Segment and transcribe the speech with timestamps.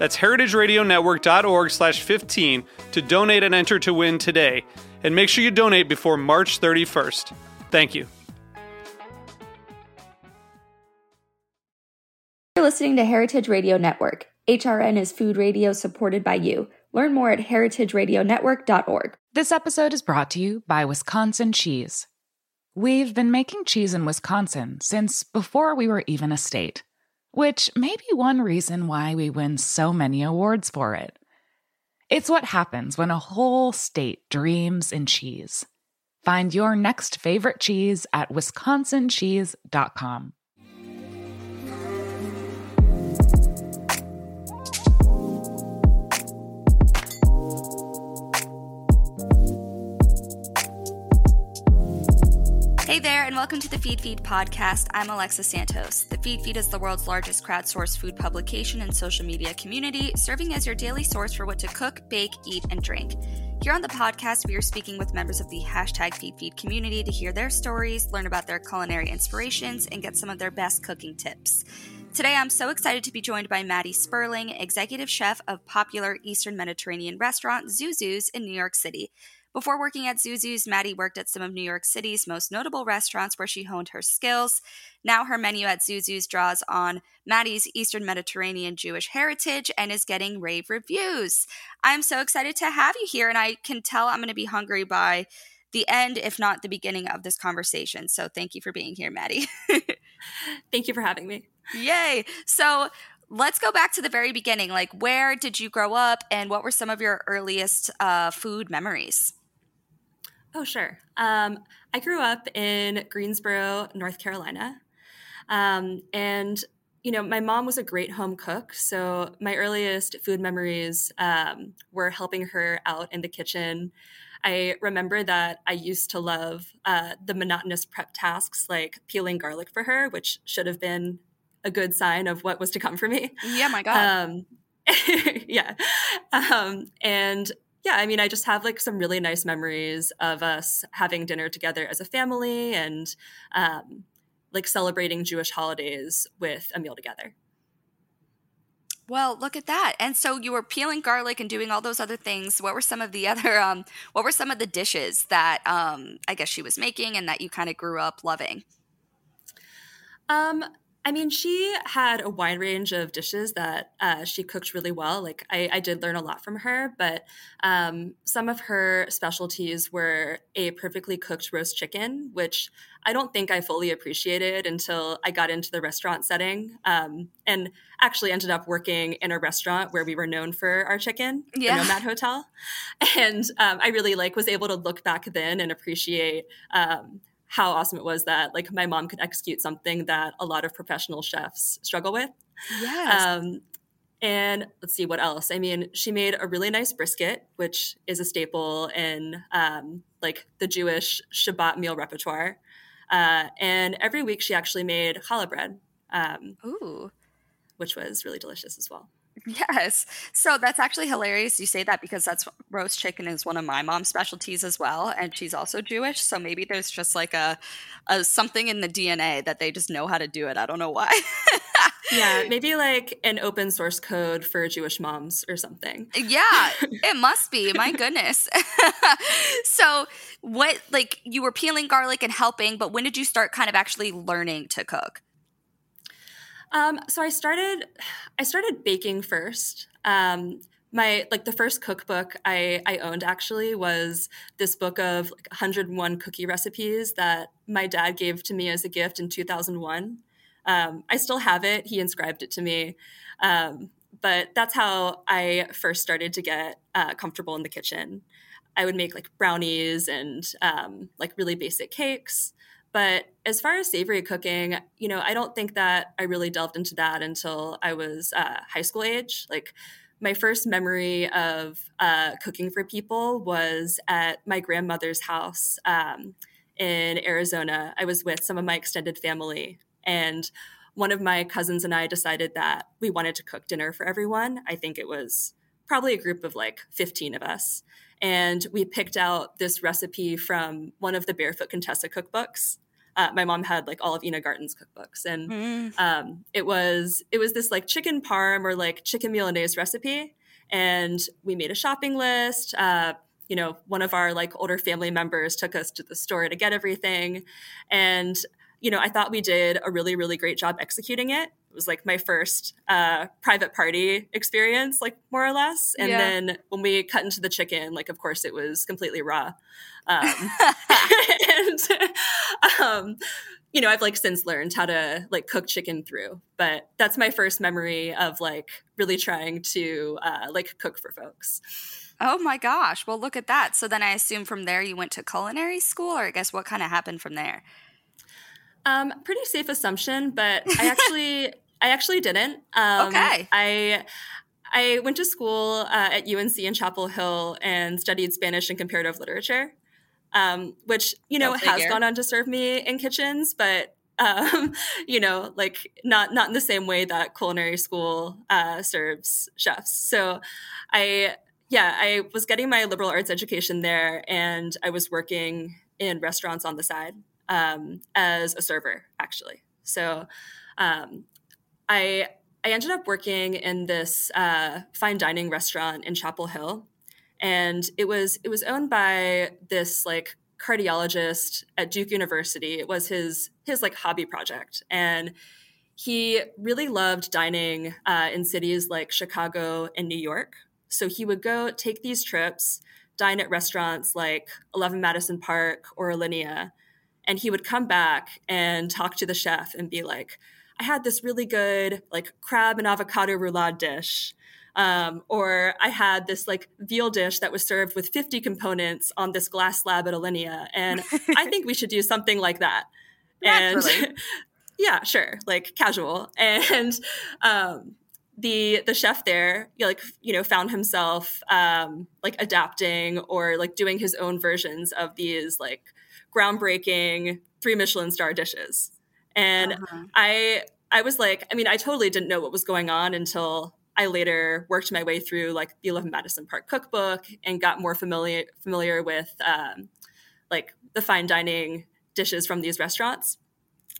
[0.00, 4.64] That's heritageradionetwork.org slash 15 to donate and enter to win today.
[5.04, 7.34] And make sure you donate before March 31st.
[7.70, 8.06] Thank you.
[12.56, 14.26] You're listening to Heritage Radio Network.
[14.48, 16.70] HRN is food radio supported by you.
[16.94, 19.16] Learn more at heritageradionetwork.org.
[19.34, 22.06] This episode is brought to you by Wisconsin Cheese.
[22.74, 26.84] We've been making cheese in Wisconsin since before we were even a state,
[27.32, 31.18] which may be one reason why we win so many awards for it.
[32.08, 35.66] It's what happens when a whole state dreams in cheese.
[36.24, 40.32] Find your next favorite cheese at wisconsincheese.com.
[52.90, 54.88] Hey there, and welcome to the Feedfeed podcast.
[54.92, 56.02] I'm Alexa Santos.
[56.02, 60.66] The Feedfeed is the world's largest crowdsourced food publication and social media community, serving as
[60.66, 63.14] your daily source for what to cook, bake, eat, and drink.
[63.62, 67.12] Here on the podcast, we are speaking with members of the hashtag Feedfeed community to
[67.12, 71.14] hear their stories, learn about their culinary inspirations, and get some of their best cooking
[71.14, 71.64] tips.
[72.12, 76.56] Today, I'm so excited to be joined by Maddie Sperling, executive chef of popular Eastern
[76.56, 79.12] Mediterranean restaurant Zou Zou's in New York City.
[79.52, 82.84] Before working at Zou Zou's, Maddie worked at some of New York City's most notable
[82.84, 84.62] restaurants where she honed her skills.
[85.02, 90.04] Now her menu at Zou Zou's draws on Maddie's Eastern Mediterranean Jewish heritage and is
[90.04, 91.48] getting rave reviews.
[91.82, 94.44] I'm so excited to have you here, and I can tell I'm going to be
[94.44, 95.26] hungry by
[95.72, 98.08] the end, if not the beginning of this conversation.
[98.08, 99.46] So thank you for being here, Maddie.
[100.72, 101.48] thank you for having me.
[101.74, 102.24] Yay.
[102.46, 102.88] So
[103.28, 104.70] let's go back to the very beginning.
[104.70, 108.70] Like, where did you grow up, and what were some of your earliest uh, food
[108.70, 109.34] memories?
[110.54, 110.98] Oh, sure.
[111.16, 111.58] Um,
[111.94, 114.80] I grew up in Greensboro, North Carolina.
[115.48, 116.62] Um, and,
[117.02, 118.74] you know, my mom was a great home cook.
[118.74, 123.92] So my earliest food memories um, were helping her out in the kitchen.
[124.42, 129.70] I remember that I used to love uh, the monotonous prep tasks like peeling garlic
[129.70, 131.18] for her, which should have been
[131.62, 133.32] a good sign of what was to come for me.
[133.44, 133.96] Yeah, my God.
[133.96, 134.46] Um,
[135.46, 135.74] yeah.
[136.32, 137.50] Um, and
[137.84, 141.48] yeah, I mean, I just have like some really nice memories of us having dinner
[141.48, 143.14] together as a family and
[143.54, 144.04] um,
[144.52, 147.34] like celebrating Jewish holidays with a meal together.
[149.08, 149.94] Well, look at that.
[149.98, 152.62] And so you were peeling garlic and doing all those other things.
[152.62, 156.18] What were some of the other um what were some of the dishes that um
[156.28, 158.62] I guess she was making and that you kind of grew up loving?
[160.28, 160.64] Um
[161.02, 165.22] I mean, she had a wide range of dishes that uh, she cooked really well.
[165.22, 167.24] Like, I, I, did learn a lot from her, but
[167.62, 172.70] um, some of her specialties were a perfectly cooked roast chicken, which
[173.06, 177.70] I don't think I fully appreciated until I got into the restaurant setting um, and
[178.02, 181.78] actually ended up working in a restaurant where we were known for our chicken, yeah.
[181.78, 182.46] the Nomad Hotel.
[183.16, 187.72] And um, I really like was able to look back then and appreciate um, how
[187.72, 191.20] awesome it was that like my mom could execute something that a lot of professional
[191.20, 192.30] chefs struggle with.
[192.80, 193.26] Yes.
[193.26, 193.60] Um,
[194.22, 195.50] and let's see what else.
[195.50, 200.46] I mean, she made a really nice brisket, which is a staple in um, like
[200.60, 202.58] the Jewish Shabbat meal repertoire.
[203.10, 205.80] Uh, and every week she actually made challah bread,
[206.12, 207.10] um, Ooh.
[207.78, 209.08] which was really delicious as well.
[209.70, 210.06] Yes.
[210.32, 213.82] So that's actually hilarious you say that because that's roast chicken is one of my
[213.82, 217.58] mom's specialties as well and she's also Jewish, so maybe there's just like a,
[218.06, 220.56] a something in the DNA that they just know how to do it.
[220.56, 221.10] I don't know why.
[222.12, 226.08] yeah, maybe like an open source code for Jewish moms or something.
[226.16, 227.72] Uh, yeah, it must be.
[227.72, 228.48] My goodness.
[229.64, 230.06] so,
[230.40, 233.74] what like you were peeling garlic and helping, but when did you start kind of
[233.74, 235.22] actually learning to cook?
[236.72, 237.86] Um, so I started,
[238.38, 240.60] I started baking first, um,
[240.92, 244.28] my like the first cookbook I I owned actually was
[244.58, 248.88] this book of like 101 cookie recipes that my dad gave to me as a
[248.88, 250.18] gift in 2001.
[250.66, 251.86] Um, I still have it.
[251.86, 252.96] He inscribed it to me.
[253.40, 253.90] Um,
[254.20, 258.22] but that's how I first started to get uh, comfortable in the kitchen.
[258.76, 262.52] I would make like brownies and um, like really basic cakes.
[262.92, 266.76] But as far as savory cooking, you know, I don't think that I really delved
[266.76, 269.46] into that until I was uh, high school age.
[269.48, 269.74] Like
[270.20, 276.34] my first memory of uh, cooking for people was at my grandmother's house um,
[276.76, 277.94] in Arizona.
[277.98, 280.50] I was with some of my extended family, and
[280.94, 284.60] one of my cousins and I decided that we wanted to cook dinner for everyone.
[284.66, 285.54] I think it was
[285.86, 287.82] probably a group of like 15 of us.
[288.22, 292.76] And we picked out this recipe from one of the Barefoot Contessa cookbooks
[293.16, 295.98] uh, my mom had like all of Ina Garten's cookbooks, and mm.
[295.98, 300.34] um, it was it was this like chicken parm or like chicken milanese recipe,
[300.70, 302.74] and we made a shopping list.
[302.74, 303.14] Uh,
[303.48, 306.56] you know, one of our like older family members took us to the store to
[306.56, 307.42] get everything,
[307.90, 308.36] and
[308.80, 311.50] you know, I thought we did a really really great job executing it.
[311.70, 315.94] It was like my first uh, private party experience, like more or less.
[315.98, 316.18] And yeah.
[316.18, 319.52] then when we cut into the chicken, like of course it was completely raw.
[320.06, 320.24] Um,
[321.48, 321.80] and
[322.80, 323.16] um,
[323.72, 327.30] you know, I've like since learned how to like cook chicken through, but that's my
[327.30, 331.60] first memory of like really trying to uh, like cook for folks.
[332.20, 333.06] Oh my gosh.
[333.06, 333.74] Well, look at that.
[333.76, 336.66] So then I assume from there you went to culinary school, or I guess what
[336.66, 337.62] kind of happened from there?
[338.84, 342.62] Um, pretty safe assumption, but I actually I actually didn't.
[342.74, 343.48] Um, okay.
[343.52, 344.04] I
[344.72, 349.18] I went to school uh, at UNC in Chapel Hill and studied Spanish and comparative
[349.18, 349.72] literature,
[350.32, 354.72] um, which you know has gone on to serve me in kitchens, but um,
[355.08, 359.92] you know, like not not in the same way that culinary school uh, serves chefs.
[359.92, 360.40] So,
[360.92, 361.36] I
[361.68, 366.64] yeah, I was getting my liberal arts education there, and I was working in restaurants
[366.64, 367.14] on the side
[367.48, 369.62] um, as a server, actually.
[369.82, 370.26] So
[370.78, 371.24] um,
[371.90, 372.28] I
[372.64, 376.86] I ended up working in this uh, fine dining restaurant in Chapel Hill,
[377.40, 382.78] and it was it was owned by this like cardiologist at Duke University.
[382.78, 385.32] It was his his like hobby project, and
[385.96, 390.54] he really loved dining uh, in cities like Chicago and New York.
[390.88, 392.80] So he would go take these trips,
[393.16, 396.72] dine at restaurants like 11 Madison Park or Alinea,
[397.26, 400.38] and he would come back and talk to the chef and be like
[400.80, 404.34] i had this really good like crab and avocado roulade dish
[404.76, 409.32] um, or i had this like veal dish that was served with 50 components on
[409.32, 411.02] this glass slab at alinea and
[411.36, 412.84] i think we should do something like that.
[413.42, 413.82] And
[414.78, 416.30] yeah sure like casual.
[416.36, 416.92] And
[417.40, 417.94] um,
[418.36, 423.98] the the chef there like you know found himself um, like adapting or like doing
[423.98, 425.82] his own versions of these like
[426.34, 428.90] groundbreaking three Michelin star dishes.
[429.36, 430.04] And uh-huh.
[430.14, 433.76] I I was like, I mean, I totally didn't know what was going on until
[433.96, 437.94] I later worked my way through like the 11 Madison Park cookbook and got more
[437.94, 439.88] familiar familiar with um,
[440.50, 441.84] like the fine dining
[442.14, 443.38] dishes from these restaurants.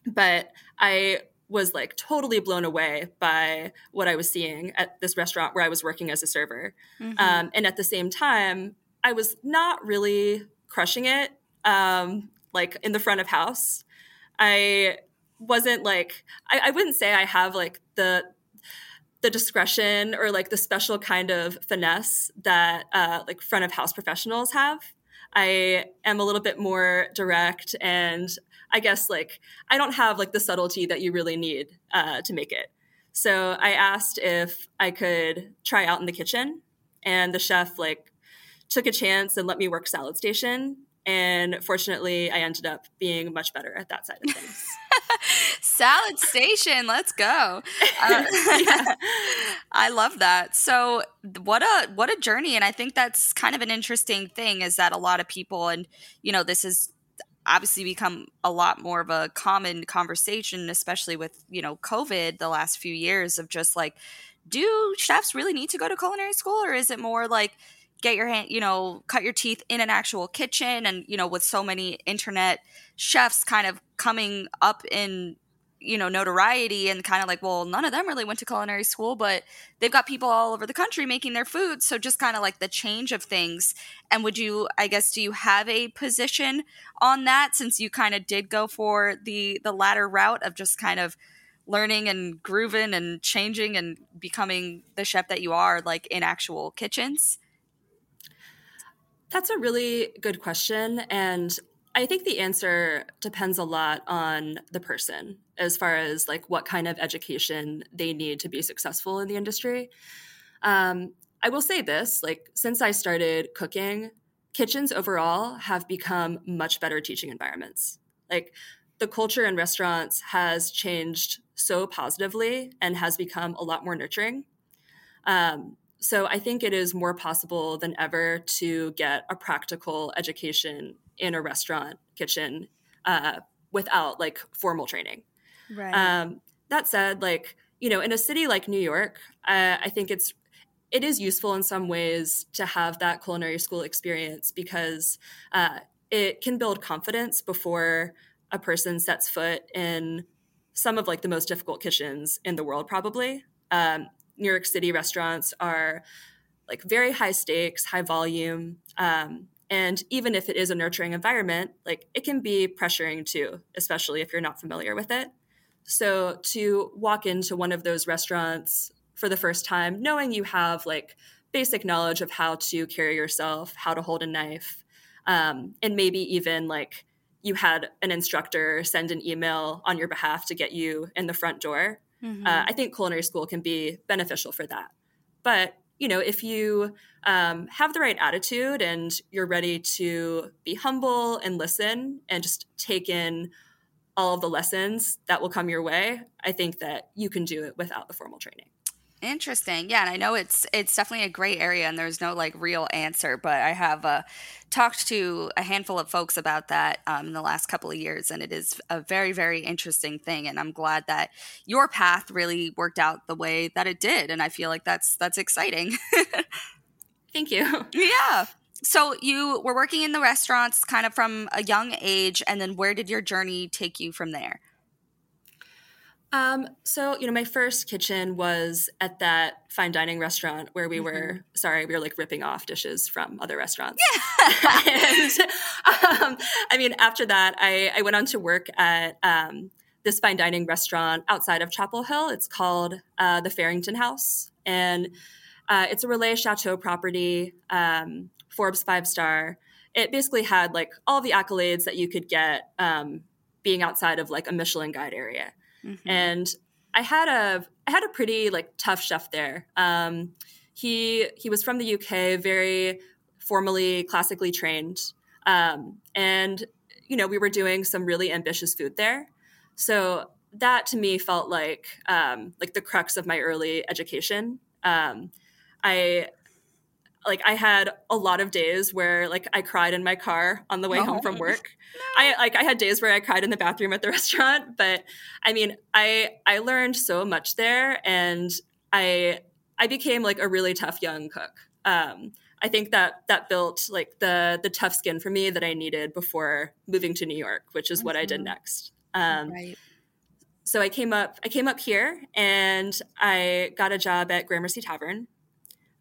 [0.07, 5.55] But I was like totally blown away by what I was seeing at this restaurant
[5.55, 6.75] where I was working as a server.
[7.01, 7.19] Mm-hmm.
[7.19, 11.31] Um, and at the same time, I was not really crushing it
[11.65, 13.85] um, like in the front of house.
[14.39, 14.99] I
[15.41, 18.25] wasn't like I, I wouldn't say I have like the
[19.23, 23.93] the discretion or like the special kind of finesse that uh, like front of house
[23.93, 24.79] professionals have.
[25.35, 28.29] I am a little bit more direct and
[28.73, 32.33] I guess like I don't have like the subtlety that you really need uh, to
[32.33, 32.69] make it.
[33.13, 36.63] So I asked if I could try out in the kitchen,
[37.03, 38.13] and the chef like
[38.69, 43.33] took a chance and let me work salad station and fortunately, I ended up being
[43.33, 44.65] much better at that side of things.
[45.61, 47.63] Salad Station, let's go!
[48.03, 48.25] Uh,
[49.73, 50.57] I love that.
[50.57, 51.03] So,
[51.43, 54.77] what a what a journey, and I think that's kind of an interesting thing is
[54.77, 55.87] that a lot of people, and
[56.23, 56.91] you know, this has
[57.47, 62.49] obviously become a lot more of a common conversation, especially with you know COVID the
[62.49, 63.95] last few years of just like,
[64.49, 67.53] do chefs really need to go to culinary school, or is it more like
[68.03, 70.87] get your hand, you know, cut your teeth in an actual kitchen.
[70.87, 72.61] And, you know, with so many internet
[72.97, 75.37] chefs kind of coming up in,
[75.83, 78.85] you know, notoriety and kind of like, well, none of them really went to culinary
[78.85, 79.45] school, but
[79.79, 81.83] they've got people all over the country making their food.
[81.83, 83.75] So just kind of like the change of things.
[84.11, 86.65] And would you, I guess, do you have a position
[87.01, 90.79] on that since you kind of did go for the the latter route of just
[90.79, 91.17] kind of
[91.67, 96.73] learning and grooving and changing and becoming the chef that you are like in actual
[96.73, 97.39] kitchens?
[99.31, 101.01] That's a really good question.
[101.11, 101.57] And
[101.95, 106.65] I think the answer depends a lot on the person as far as like what
[106.65, 109.91] kind of education they need to be successful in the industry.
[110.63, 114.11] Um, I will say this like, since I started cooking,
[114.53, 117.99] kitchens overall have become much better teaching environments.
[118.29, 118.53] Like,
[118.99, 124.45] the culture in restaurants has changed so positively and has become a lot more nurturing.
[125.25, 130.95] Um, so I think it is more possible than ever to get a practical education
[131.19, 132.69] in a restaurant kitchen
[133.05, 133.41] uh,
[133.71, 135.23] without like formal training.
[135.75, 135.93] Right.
[135.93, 136.41] Um,
[136.71, 140.33] that said, like you know, in a city like New York, uh, I think it's
[140.91, 145.19] it is useful in some ways to have that culinary school experience because
[145.53, 145.79] uh,
[146.11, 148.13] it can build confidence before
[148.51, 150.25] a person sets foot in
[150.73, 153.45] some of like the most difficult kitchens in the world, probably.
[153.71, 154.09] Um,
[154.41, 156.03] New York City restaurants are
[156.69, 158.77] like very high stakes, high volume.
[158.97, 163.61] Um, and even if it is a nurturing environment, like it can be pressuring too,
[163.77, 165.29] especially if you're not familiar with it.
[165.85, 170.87] So to walk into one of those restaurants for the first time, knowing you have
[170.87, 171.17] like
[171.53, 174.85] basic knowledge of how to carry yourself, how to hold a knife,
[175.27, 177.05] um, and maybe even like
[177.43, 181.35] you had an instructor send an email on your behalf to get you in the
[181.35, 182.47] front door Mm-hmm.
[182.47, 184.89] Uh, I think culinary school can be beneficial for that.
[185.43, 190.75] But you know, if you um, have the right attitude and you're ready to be
[190.75, 193.51] humble and listen and just take in
[194.17, 197.65] all of the lessons that will come your way, I think that you can do
[197.65, 198.71] it without the formal training.
[199.23, 199.91] Interesting.
[199.91, 202.89] Yeah, and I know it's it's definitely a gray area and there's no like real
[202.91, 204.23] answer, but I have uh,
[204.71, 208.31] talked to a handful of folks about that um, in the last couple of years
[208.31, 211.31] and it is a very very interesting thing and I'm glad that
[211.67, 215.17] your path really worked out the way that it did and I feel like that's
[215.17, 215.99] that's exciting.
[217.33, 217.87] Thank you.
[217.93, 218.47] Yeah.
[218.83, 222.77] So you were working in the restaurants kind of from a young age and then
[222.77, 224.61] where did your journey take you from there?
[226.33, 230.97] Um, so you know, my first kitchen was at that fine dining restaurant where we
[230.97, 231.05] mm-hmm.
[231.05, 234.01] were sorry, we were like ripping off dishes from other restaurants.
[234.15, 234.81] Yeah.
[234.87, 235.41] and
[236.23, 236.39] um,
[236.71, 239.71] I mean, after that, I, I went on to work at um,
[240.05, 242.29] this fine dining restaurant outside of Chapel Hill.
[242.29, 245.09] It's called uh, the Fearrington House, and
[245.69, 249.59] uh, it's a Relais Chateau property, um, Forbes five star.
[249.97, 253.23] It basically had like all the accolades that you could get um,
[253.65, 255.53] being outside of like a Michelin guide area.
[255.85, 256.09] Mm-hmm.
[256.09, 256.55] And
[256.95, 259.67] I had a I had a pretty like tough chef there.
[259.77, 260.33] Um,
[260.75, 263.01] he he was from the UK, very
[263.39, 265.01] formally classically trained,
[265.47, 266.65] um, and
[267.07, 269.29] you know we were doing some really ambitious food there.
[269.77, 274.59] So that to me felt like um, like the crux of my early education.
[274.83, 275.31] Um,
[275.83, 276.29] I
[277.27, 280.81] like I had a lot of days where like I cried in my car on
[280.81, 281.05] the way oh.
[281.05, 281.71] home from work.
[282.17, 285.05] I like I had days where I cried in the bathroom at the restaurant, but
[285.45, 288.51] I mean, I I learned so much there and
[288.93, 289.41] I
[289.79, 291.53] I became like a really tough young cook.
[291.85, 295.75] Um, I think that that built like the the tough skin for me that I
[295.75, 298.07] needed before moving to New York, which is mm-hmm.
[298.07, 298.45] what I did mm-hmm.
[298.45, 298.93] next.
[299.15, 299.77] Um, right.
[300.65, 304.81] So I came up I came up here and I got a job at Gramercy
[304.81, 305.27] Tavern.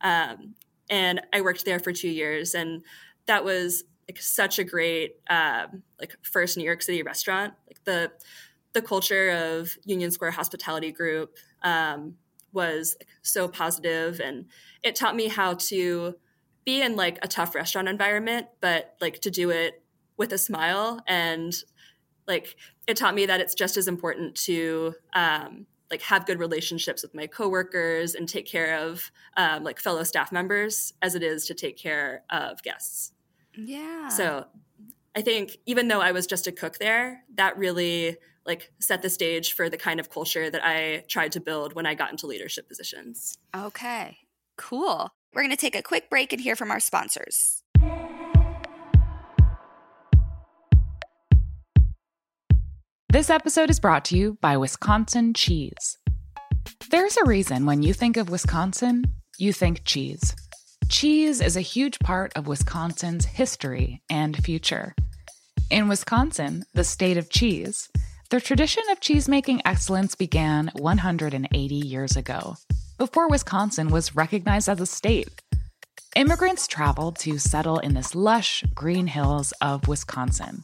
[0.01, 0.55] Um,
[0.89, 2.83] and I worked there for two years, and
[3.25, 7.53] that was like such a great um, like first New York City restaurant.
[7.67, 8.11] Like the
[8.73, 12.15] the culture of Union Square Hospitality Group um,
[12.53, 14.45] was like, so positive, and
[14.83, 16.15] it taught me how to
[16.65, 19.81] be in like a tough restaurant environment, but like to do it
[20.17, 21.55] with a smile and
[22.27, 22.55] like
[22.87, 27.13] it taught me that it's just as important to um, like have good relationships with
[27.13, 31.53] my coworkers and take care of um, like fellow staff members as it is to
[31.53, 33.11] take care of guests.
[33.55, 34.09] Yeah.
[34.09, 34.45] So
[35.15, 39.09] I think even though I was just a cook there, that really like set the
[39.09, 42.27] stage for the kind of culture that I tried to build when I got into
[42.27, 43.37] leadership positions.
[43.55, 44.17] Okay.
[44.57, 45.09] Cool.
[45.33, 47.63] We're going to take a quick break and hear from our sponsors.
[53.11, 55.97] This episode is brought to you by Wisconsin Cheese.
[56.91, 59.03] There's a reason when you think of Wisconsin,
[59.39, 60.35] you think cheese.
[60.89, 64.93] Cheese is a huge part of Wisconsin's history and future.
[65.71, 67.89] In Wisconsin, the state of cheese,
[68.29, 72.57] the tradition of cheesemaking excellence began 180 years ago,
[72.99, 75.41] before Wisconsin was recognized as a state.
[76.15, 80.63] Immigrants traveled to settle in this lush green hills of Wisconsin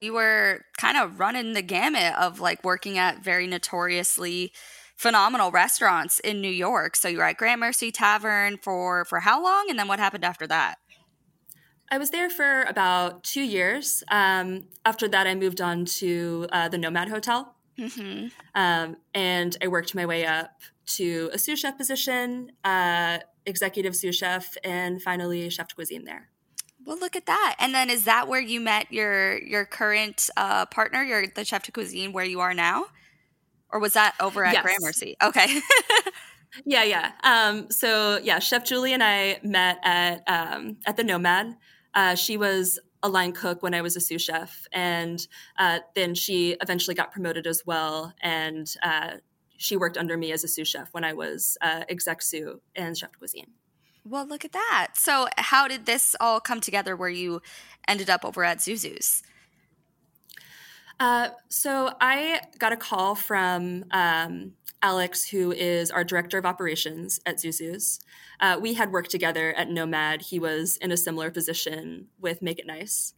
[0.00, 4.52] You were kind of running the gamut of like working at very notoriously
[4.96, 6.96] phenomenal restaurants in New York.
[6.96, 10.46] So you were at Gramercy Tavern for for how long, and then what happened after
[10.46, 10.76] that?
[11.90, 14.02] I was there for about two years.
[14.10, 18.28] Um, after that, I moved on to uh, the Nomad Hotel, mm-hmm.
[18.54, 20.62] um, and I worked my way up
[20.96, 26.31] to a sous chef position, uh, executive sous chef, and finally chef de cuisine there.
[26.84, 27.56] Well, look at that!
[27.58, 31.64] And then is that where you met your your current uh, partner, your the chef
[31.64, 32.86] de cuisine, where you are now?
[33.72, 34.62] or was that over at yes.
[34.62, 35.16] Gramercy?
[35.22, 35.60] Okay.
[36.64, 37.12] yeah, yeah.
[37.24, 41.56] Um, so yeah, Chef Julie and I met at um, at the Nomad.
[41.94, 45.26] Uh, she was a line cook when I was a sous chef, and
[45.58, 49.14] uh, then she eventually got promoted as well, and uh,
[49.56, 52.96] she worked under me as a sous chef when I was uh, exec sous and
[52.96, 53.50] chef de cuisine.
[54.04, 54.90] Well, look at that.
[54.94, 56.96] So, how did this all come together?
[56.96, 57.40] Where you
[57.86, 59.22] ended up over at Zou Zou's?
[60.98, 67.20] Uh, so I got a call from um, Alex, who is our director of operations
[67.26, 68.00] at Zou Zou's.
[68.40, 70.22] Uh, we had worked together at Nomad.
[70.22, 73.14] He was in a similar position with Make It Nice.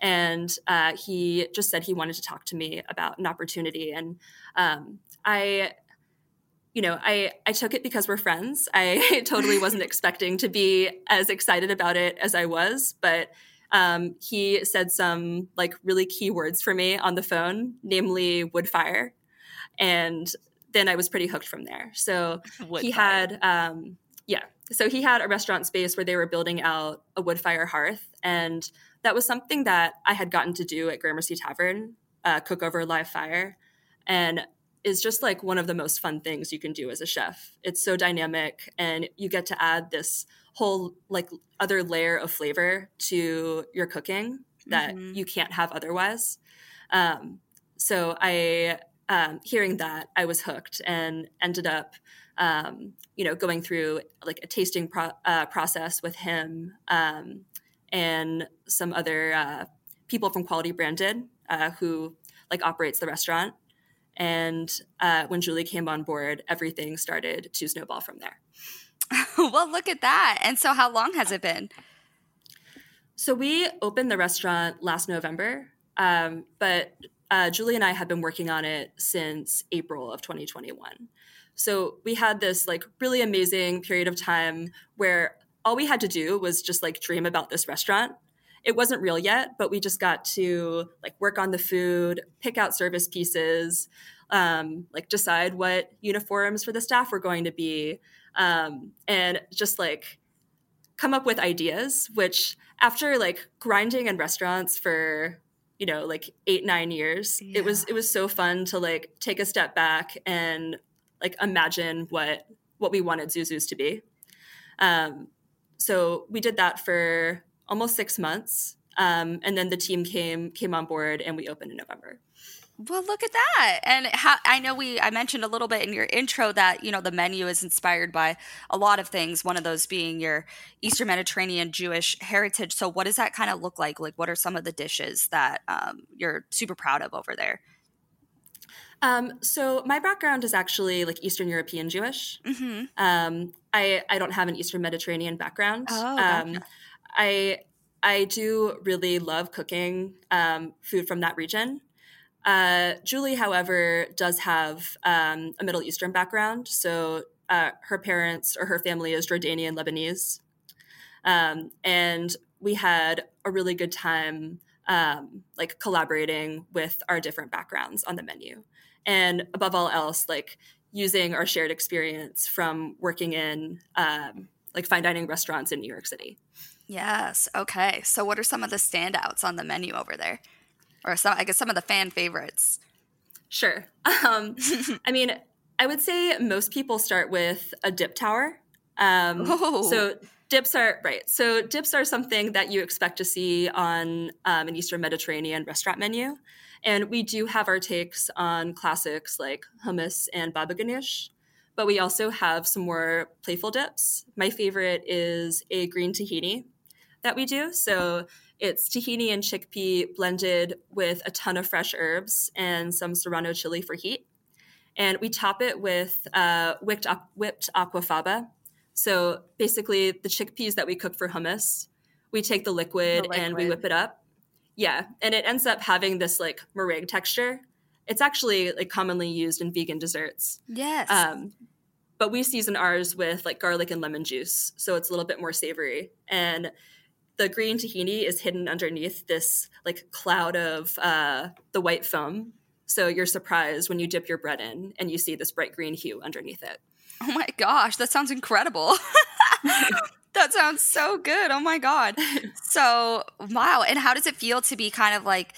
[0.00, 3.92] And uh, he just said he wanted to talk to me about an opportunity.
[3.92, 4.16] And
[4.56, 5.72] um, I,
[6.74, 8.68] you know, I, I took it because we're friends.
[8.72, 13.28] I totally wasn't expecting to be as excited about it as I was, but
[13.72, 18.68] um, he said some like really key words for me on the phone, namely wood
[18.68, 19.14] fire.
[19.78, 20.30] And
[20.72, 21.90] then I was pretty hooked from there.
[21.94, 23.28] So wood he fire.
[23.28, 23.96] had, um,
[24.26, 24.42] yeah.
[24.72, 28.06] So he had a restaurant space where they were building out a wood fire hearth.
[28.22, 28.68] And
[29.02, 32.84] that was something that I had gotten to do at Gramercy Tavern, uh, cook over
[32.86, 33.56] live fire.
[34.06, 34.46] And
[34.82, 37.52] is just like one of the most fun things you can do as a chef.
[37.62, 42.90] It's so dynamic and you get to add this whole like other layer of flavor
[42.98, 45.14] to your cooking that mm-hmm.
[45.14, 46.38] you can't have otherwise.
[46.90, 47.40] Um,
[47.76, 51.94] so I, um, hearing that, I was hooked and ended up,
[52.38, 57.42] um, you know, going through like a tasting pro- uh, process with him um,
[57.92, 59.64] and some other uh,
[60.08, 62.16] people from Quality Branded uh, who
[62.50, 63.54] like operates the restaurant.
[64.20, 68.38] And uh, when Julie came on board, everything started to snowball from there.
[69.38, 70.38] well, look at that.
[70.42, 71.70] And so, how long has it been?
[73.16, 76.92] So, we opened the restaurant last November, um, but
[77.30, 81.08] uh, Julie and I have been working on it since April of 2021.
[81.54, 86.08] So, we had this like really amazing period of time where all we had to
[86.08, 88.12] do was just like dream about this restaurant.
[88.64, 92.58] It wasn't real yet, but we just got to like work on the food, pick
[92.58, 93.88] out service pieces,
[94.30, 98.00] um, like decide what uniforms for the staff were going to be,
[98.36, 100.18] um, and just like
[100.96, 102.10] come up with ideas.
[102.14, 105.40] Which after like grinding in restaurants for
[105.78, 107.58] you know like eight nine years, yeah.
[107.58, 110.76] it was it was so fun to like take a step back and
[111.22, 112.46] like imagine what
[112.78, 114.02] what we wanted Zou Zou's to be.
[114.78, 115.28] Um,
[115.76, 120.74] so we did that for almost six months, um, and then the team came came
[120.74, 122.20] on board, and we opened in November.
[122.88, 123.80] Well, look at that.
[123.82, 126.90] And how, I know we I mentioned a little bit in your intro that, you
[126.90, 128.38] know, the menu is inspired by
[128.70, 130.46] a lot of things, one of those being your
[130.80, 132.72] Eastern Mediterranean Jewish heritage.
[132.72, 134.00] So what does that kind of look like?
[134.00, 137.60] Like what are some of the dishes that um, you're super proud of over there?
[139.02, 142.40] Um, so my background is actually like Eastern European Jewish.
[142.46, 142.84] Mm-hmm.
[142.96, 145.88] Um, I I don't have an Eastern Mediterranean background.
[145.90, 146.62] Oh, gotcha.
[147.14, 147.60] I
[148.02, 151.80] I do really love cooking um, food from that region.
[152.44, 156.66] Uh, Julie, however, does have um, a Middle Eastern background.
[156.68, 160.40] So uh, her parents or her family is Jordanian Lebanese.
[161.24, 168.02] Um, and we had a really good time um, like collaborating with our different backgrounds
[168.04, 168.62] on the menu.
[169.04, 170.58] And above all else, like
[170.92, 176.06] using our shared experience from working in um, like fine dining restaurants in New York
[176.06, 176.38] City.
[176.90, 177.48] Yes.
[177.54, 178.00] Okay.
[178.04, 180.40] So, what are some of the standouts on the menu over there?
[181.04, 182.78] or some I guess some of the fan favorites.
[183.48, 183.86] Sure.
[184.26, 184.56] Um,
[185.06, 185.32] I mean,
[185.78, 188.58] I would say most people start with a dip tower.
[188.98, 189.88] Um, oh.
[189.88, 190.16] So
[190.48, 191.28] dips are right.
[191.28, 195.98] So dips are something that you expect to see on um, an Eastern Mediterranean restaurant
[195.98, 196.36] menu,
[196.82, 201.30] And we do have our takes on classics like hummus and baba ganoush,
[201.76, 204.24] but we also have some more playful dips.
[204.36, 206.64] My favorite is a green tahini
[207.22, 207.72] that we do.
[207.72, 208.26] So
[208.58, 213.80] it's tahini and chickpea blended with a ton of fresh herbs and some serrano chili
[213.80, 214.26] for heat.
[214.96, 218.48] And we top it with uh, whipped, whipped aquafaba.
[218.94, 221.86] So basically, the chickpeas that we cook for hummus,
[222.32, 223.38] we take the liquid, the liquid.
[223.38, 224.20] and we whip it up
[224.80, 227.60] yeah, and it ends up having this like meringue texture.
[228.06, 230.60] It's actually like commonly used in vegan desserts.
[230.68, 231.10] Yes.
[231.10, 231.52] Um,
[232.16, 235.38] but we season ours with like garlic and lemon juice, so it's a little bit
[235.38, 236.12] more savory.
[236.28, 236.72] And
[237.40, 242.52] the green tahini is hidden underneath this like cloud of uh, the white foam.
[242.84, 245.94] So you're surprised when you dip your bread in and you see this bright green
[245.94, 246.76] hue underneath it.
[247.22, 248.94] Oh my gosh, that sounds incredible.
[250.34, 251.50] that sounds so good.
[251.50, 252.14] Oh my God.
[252.62, 253.84] so, wow.
[253.88, 255.54] And how does it feel to be kind of like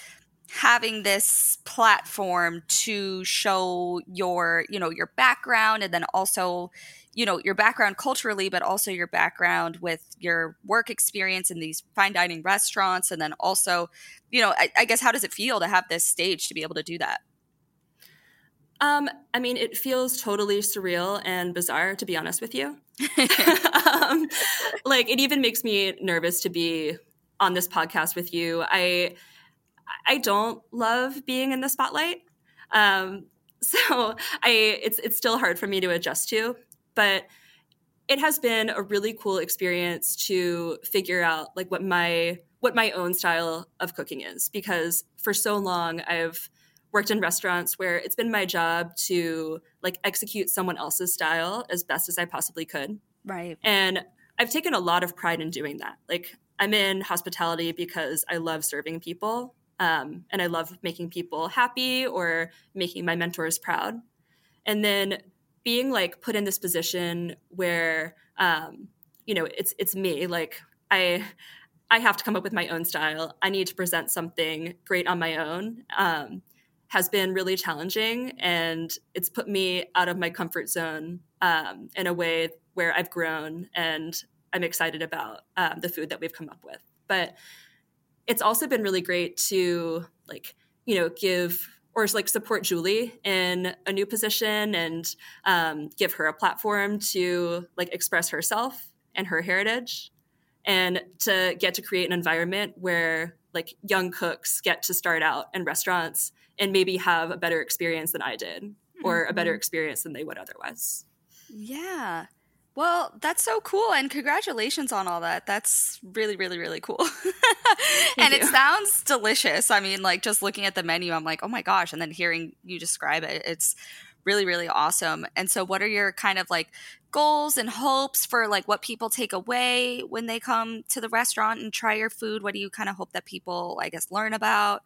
[0.51, 6.71] having this platform to show your, you know, your background and then also,
[7.15, 11.83] you know, your background culturally, but also your background with your work experience in these
[11.95, 13.11] fine dining restaurants.
[13.11, 13.91] And then also,
[14.31, 16.63] you know, I, I guess how does it feel to have this stage to be
[16.63, 17.21] able to do that?
[18.81, 22.79] Um, I mean, it feels totally surreal and bizarre, to be honest with you.
[23.95, 24.27] um,
[24.85, 26.97] like, it even makes me nervous to be
[27.39, 28.65] on this podcast with you.
[28.67, 29.17] I
[30.07, 32.23] I don't love being in the spotlight,
[32.71, 33.27] um,
[33.63, 36.57] so I it's it's still hard for me to adjust to.
[36.95, 37.25] But
[38.09, 42.91] it has been a really cool experience to figure out like what my what my
[42.93, 46.49] own style of cooking is because for so long I've
[46.93, 51.83] worked in restaurants where it's been my job to like execute someone else's style as
[51.83, 53.01] best as I possibly could.
[53.25, 53.59] Right.
[53.65, 54.05] And
[54.39, 55.97] I've taken a lot of pride in doing that.
[56.09, 61.49] Like I'm in hospitality because I love serving people um, and I love making people
[61.49, 63.95] happy or making my mentors proud.
[64.67, 65.19] And then
[65.65, 68.89] being like put in this position where um,
[69.27, 71.25] you know it's it's me like I
[71.91, 73.37] I have to come up with my own style.
[73.43, 75.85] I need to present something great on my own.
[75.97, 76.43] Um,
[76.93, 82.07] has been really challenging and it's put me out of my comfort zone um, in
[82.07, 84.15] a way where I've grown and
[84.53, 86.83] I'm excited about um, the food that we've come up with.
[87.09, 87.35] But
[88.27, 93.75] it's also been really great to like, you know, give or like support Julie in
[93.87, 99.43] a new position and um, give her a platform to like express herself and her
[99.43, 100.11] heritage
[100.65, 105.47] and to get to create an environment where like young cooks get to start out
[105.55, 109.07] in restaurants and maybe have a better experience than I did mm-hmm.
[109.07, 109.57] or a better mm-hmm.
[109.57, 111.05] experience than they would otherwise.
[111.49, 112.27] Yeah.
[112.75, 115.47] Well, that's so cool and congratulations on all that.
[115.47, 117.01] That's really really really cool.
[118.19, 118.41] and you.
[118.41, 119.71] it sounds delicious.
[119.71, 122.11] I mean, like just looking at the menu, I'm like, "Oh my gosh." And then
[122.11, 123.77] hearing you describe it, it's
[124.25, 125.27] really really awesome.
[125.37, 126.69] And so what are your kind of like
[127.11, 131.61] goals and hopes for like what people take away when they come to the restaurant
[131.61, 132.43] and try your food?
[132.43, 134.83] What do you kind of hope that people I guess learn about?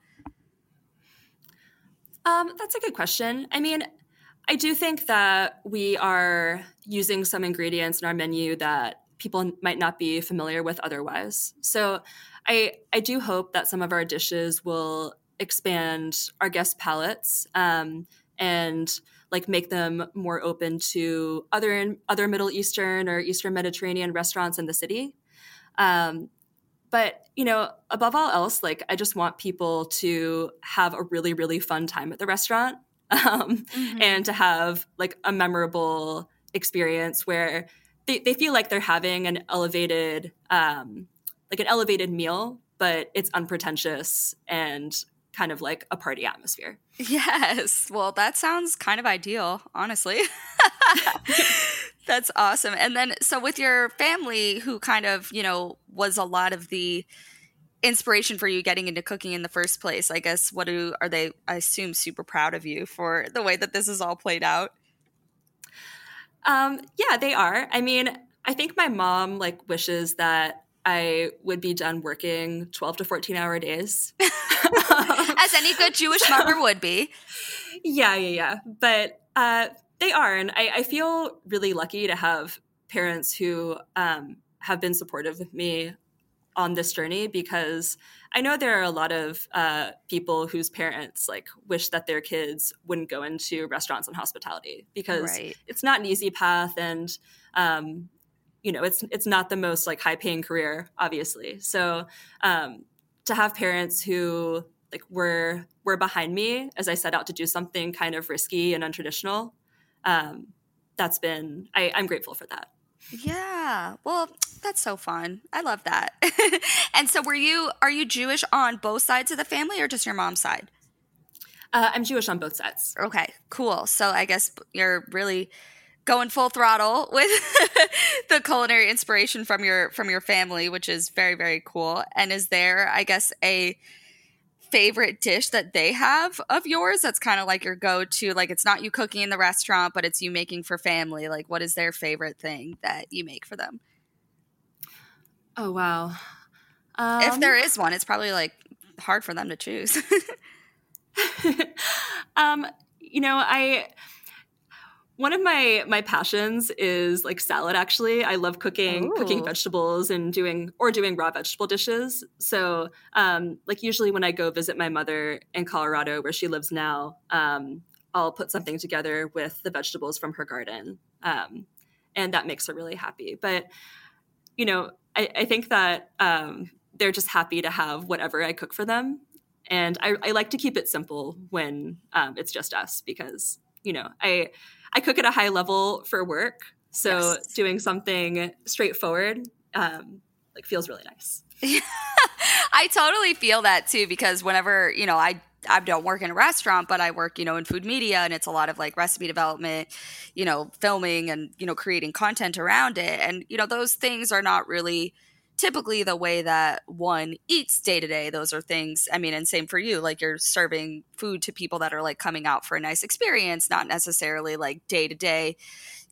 [2.24, 3.46] Um, that's a good question.
[3.52, 3.84] I mean,
[4.48, 9.78] I do think that we are using some ingredients in our menu that people might
[9.78, 11.54] not be familiar with otherwise.
[11.60, 12.00] So
[12.46, 18.06] I I do hope that some of our dishes will expand our guest palates um,
[18.38, 19.00] and
[19.32, 24.66] like make them more open to other other Middle Eastern or Eastern Mediterranean restaurants in
[24.66, 25.14] the city.
[25.76, 26.30] Um,
[26.90, 31.34] but you know above all else like i just want people to have a really
[31.34, 32.78] really fun time at the restaurant
[33.10, 34.02] um, mm-hmm.
[34.02, 37.66] and to have like a memorable experience where
[38.06, 41.08] they, they feel like they're having an elevated um,
[41.50, 47.90] like an elevated meal but it's unpretentious and kind of like a party atmosphere yes
[47.92, 50.20] well that sounds kind of ideal honestly
[52.06, 52.74] That's awesome.
[52.78, 56.68] And then, so with your family, who kind of, you know, was a lot of
[56.68, 57.04] the
[57.86, 61.08] inspiration for you getting into cooking in the first place, I guess, what do, are
[61.08, 64.42] they, I assume, super proud of you for the way that this is all played
[64.42, 64.72] out?
[66.44, 67.68] Um, yeah, they are.
[67.72, 72.98] I mean, I think my mom like wishes that I would be done working 12
[72.98, 74.14] to 14 hour days.
[74.20, 77.10] As any good Jewish so, mother would be.
[77.82, 78.56] Yeah, yeah, yeah.
[78.80, 79.68] But uh,
[79.98, 84.94] they are, and I, I feel really lucky to have parents who um, have been
[84.94, 85.94] supportive of me
[86.56, 87.96] on this journey because
[88.32, 92.20] I know there are a lot of uh, people whose parents like wish that their
[92.20, 95.56] kids wouldn't go into restaurants and hospitality because right.
[95.66, 97.16] it's not an easy path and
[97.54, 98.08] um,
[98.62, 102.06] you know it's it's not the most like high paying career obviously so
[102.42, 102.84] um,
[103.26, 107.46] to have parents who like were were behind me as I set out to do
[107.46, 109.52] something kind of risky and untraditional.
[110.04, 110.48] Um,
[110.96, 112.70] that's been I, I'm grateful for that.
[113.10, 113.96] Yeah.
[114.04, 114.28] Well,
[114.66, 115.42] that's so fun.
[115.52, 116.14] I love that.
[116.94, 120.04] and so were you are you Jewish on both sides of the family or just
[120.04, 120.70] your mom's side?
[121.72, 122.94] Uh, I'm Jewish on both sides.
[122.98, 123.86] Okay, cool.
[123.86, 125.50] So I guess you're really
[126.04, 127.30] going full throttle with
[128.28, 132.02] the culinary inspiration from your from your family, which is very very cool.
[132.16, 133.78] And is there, I guess, a
[134.72, 138.64] favorite dish that they have of yours that's kind of like your go-to like it's
[138.64, 141.74] not you cooking in the restaurant but it's you making for family like what is
[141.74, 143.78] their favorite thing that you make for them
[145.56, 146.12] oh wow.
[146.98, 148.52] Um, if there is one it's probably like
[148.98, 149.98] hard for them to choose.
[152.36, 152.66] Um
[153.00, 153.88] you know i
[155.16, 158.22] one of my my passions is like salad actually.
[158.22, 159.14] I love cooking Ooh.
[159.16, 162.22] cooking vegetables and doing or doing raw vegetable dishes.
[162.38, 166.70] So um, like usually when i go visit my mother in colorado where she lives
[166.70, 167.80] now um,
[168.12, 171.64] i'll put something together with the vegetables from her garden um,
[172.14, 173.36] and that makes her really happy.
[173.40, 173.66] But
[174.56, 178.72] you know i, I think that um, they're just happy to have whatever i cook
[178.72, 179.20] for them
[179.68, 183.92] and i, I like to keep it simple when um, it's just us because you
[183.92, 184.50] know i
[184.96, 187.46] I cook at a high level for work, so yes.
[187.48, 190.22] doing something straightforward um,
[190.54, 191.42] like feels really nice.
[192.72, 196.34] I totally feel that too because whenever you know I I don't work in a
[196.34, 198.96] restaurant, but I work, you know, in food media and it's a lot of like
[198.96, 199.88] recipe development,
[200.34, 203.20] you know, filming and, you know, creating content around it.
[203.20, 205.14] And, you know, those things are not really
[205.56, 209.48] typically the way that one eats day to day those are things i mean and
[209.48, 212.76] same for you like you're serving food to people that are like coming out for
[212.76, 215.56] a nice experience not necessarily like day to day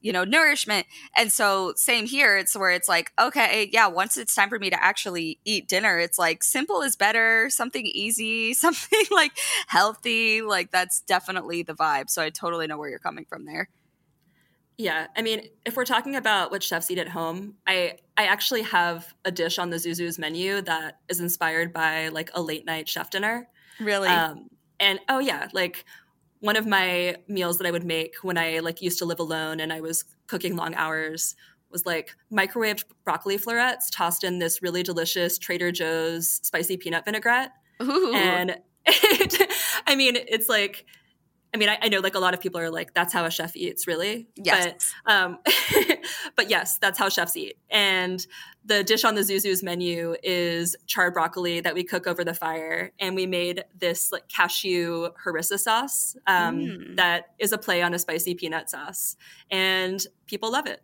[0.05, 0.87] you know nourishment
[1.17, 4.69] and so same here it's where it's like okay yeah once it's time for me
[4.71, 9.33] to actually eat dinner it's like simple is better something easy something like
[9.67, 13.69] healthy like that's definitely the vibe so i totally know where you're coming from there
[14.77, 18.63] yeah, I mean, if we're talking about what chefs eat at home, I I actually
[18.63, 22.67] have a dish on the Zou Zou's menu that is inspired by like a late
[22.67, 23.47] night chef dinner.
[23.79, 24.09] Really?
[24.09, 24.49] Um,
[24.81, 25.85] and oh yeah, like
[26.45, 29.61] one of my meals that I would make when I like used to live alone
[29.61, 31.37] and I was cooking long hours
[31.71, 37.53] was like microwaved broccoli florets tossed in this really delicious Trader Joe's spicy peanut vinaigrette.
[37.83, 38.13] Ooh.
[38.15, 39.51] And it,
[39.87, 40.85] I mean, it's like
[41.55, 43.31] I mean, I, I, know like a lot of people are like, that's how a
[43.31, 44.27] chef eats, really.
[44.35, 44.93] Yes.
[45.05, 45.39] But, um,
[46.37, 47.57] but yes, that's how chefs eat.
[47.71, 48.27] And
[48.65, 52.35] the dish on the Zou Zou's menu is charred broccoli that we cook over the
[52.35, 52.91] fire.
[52.99, 56.97] And we made this like cashew harissa sauce um, mm.
[56.97, 59.17] that is a play on a spicy peanut sauce.
[59.49, 60.83] And people love it.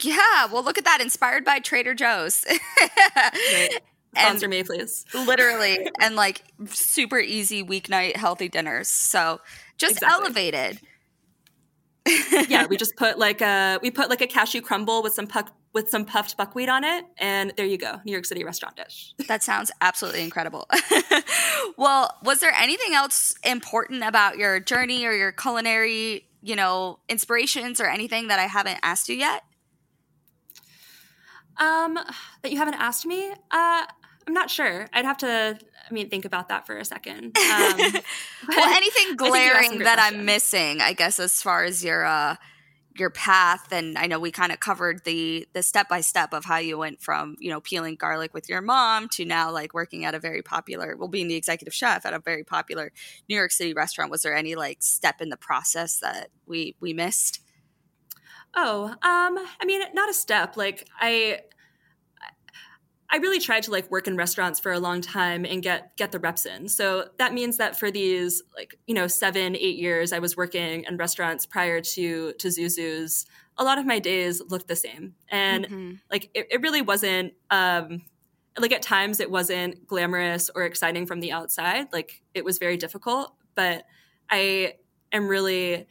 [0.00, 0.46] Yeah.
[0.46, 1.00] Well, look at that.
[1.00, 2.44] Inspired by Trader Joe's.
[3.16, 3.80] right.
[4.18, 5.04] Sponsor and me, please.
[5.14, 5.88] literally.
[6.00, 8.88] And like super easy weeknight healthy dinners.
[8.88, 9.40] So
[9.76, 10.24] just exactly.
[10.24, 10.80] elevated.
[12.48, 15.54] yeah, we just put like a we put like a cashew crumble with some puck
[15.74, 19.14] with some puffed buckwheat on it, and there you go, New York City restaurant dish.
[19.28, 20.68] that sounds absolutely incredible.
[21.76, 27.80] well, was there anything else important about your journey or your culinary, you know, inspirations
[27.80, 29.42] or anything that I haven't asked you yet?
[31.58, 31.98] Um,
[32.42, 33.32] that you haven't asked me?
[33.50, 33.84] Uh,
[34.28, 34.90] I'm not sure.
[34.92, 35.58] I'd have to
[35.90, 37.34] I mean, think about that for a second.
[37.48, 37.92] Um,
[38.48, 40.18] well, anything glaring that questions.
[40.20, 42.36] I'm missing, I guess, as far as your uh,
[42.96, 46.44] your path, and I know we kind of covered the the step by step of
[46.44, 50.04] how you went from you know peeling garlic with your mom to now like working
[50.04, 52.92] at a very popular, well, being the executive chef at a very popular
[53.28, 54.10] New York City restaurant.
[54.10, 57.40] Was there any like step in the process that we we missed?
[58.54, 60.56] Oh, um, I mean, not a step.
[60.56, 61.40] Like I
[63.10, 66.12] I really tried to like work in restaurants for a long time and get get
[66.12, 66.68] the reps in.
[66.68, 70.84] So that means that for these like you know seven eight years I was working
[70.84, 73.26] in restaurants prior to to Zou Zou's.
[73.56, 75.92] A lot of my days looked the same, and mm-hmm.
[76.10, 77.32] like it, it, really wasn't.
[77.50, 78.02] Um,
[78.56, 81.86] like at times it wasn't glamorous or exciting from the outside.
[81.92, 83.84] Like it was very difficult, but
[84.30, 84.74] I
[85.12, 85.86] am really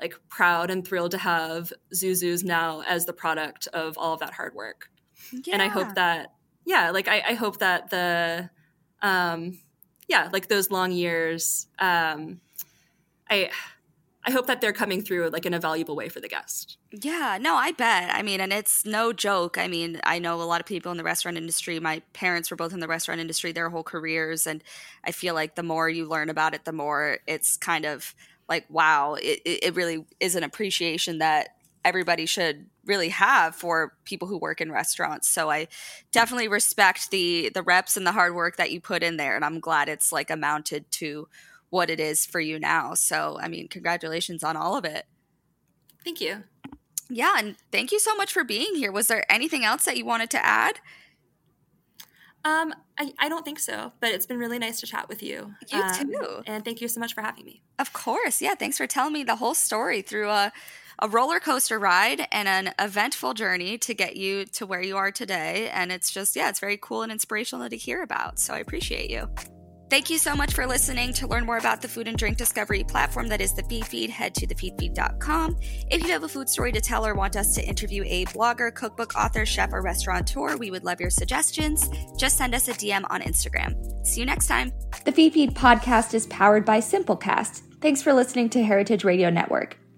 [0.00, 4.20] like proud and thrilled to have Zou Zou's now as the product of all of
[4.20, 4.90] that hard work.
[5.32, 5.54] Yeah.
[5.54, 6.28] And I hope that
[6.64, 8.50] yeah, like I, I hope that the
[9.02, 9.58] um
[10.08, 12.40] yeah, like those long years, um
[13.30, 13.50] I
[14.24, 16.76] I hope that they're coming through like in a valuable way for the guest.
[16.92, 18.10] Yeah, no, I bet.
[18.14, 19.56] I mean, and it's no joke.
[19.56, 21.80] I mean, I know a lot of people in the restaurant industry.
[21.80, 24.46] My parents were both in the restaurant industry their whole careers.
[24.46, 24.62] And
[25.04, 28.14] I feel like the more you learn about it, the more it's kind of
[28.48, 31.50] like, wow, it, it really is an appreciation that
[31.84, 35.28] everybody should really have for people who work in restaurants.
[35.28, 35.68] So I
[36.12, 39.44] definitely respect the the reps and the hard work that you put in there and
[39.44, 41.28] I'm glad it's like amounted to
[41.70, 42.94] what it is for you now.
[42.94, 45.06] So I mean, congratulations on all of it.
[46.04, 46.44] Thank you.
[47.08, 48.92] Yeah, and thank you so much for being here.
[48.92, 50.80] Was there anything else that you wanted to add?
[52.44, 55.54] Um, I, I don't think so, but it's been really nice to chat with you.
[55.70, 56.42] You um, too.
[56.46, 57.62] And thank you so much for having me.
[57.78, 58.40] Of course.
[58.40, 58.54] Yeah.
[58.54, 60.52] Thanks for telling me the whole story through a,
[61.00, 65.10] a roller coaster ride and an eventful journey to get you to where you are
[65.10, 65.70] today.
[65.72, 68.38] And it's just, yeah, it's very cool and inspirational to hear about.
[68.38, 69.28] So I appreciate you.
[69.90, 71.12] Thank you so much for listening.
[71.14, 74.36] To learn more about the food and drink discovery platform that is the Feedfeed, head
[74.36, 75.56] to thefeedfeed.com.
[75.90, 78.72] If you have a food story to tell or want us to interview a blogger,
[78.72, 81.90] cookbook author, chef, or restaurateur, we would love your suggestions.
[82.16, 83.74] Just send us a DM on Instagram.
[84.06, 84.72] See you next time.
[85.04, 87.62] The Feedfeed podcast is powered by Simplecast.
[87.80, 89.76] Thanks for listening to Heritage Radio Network,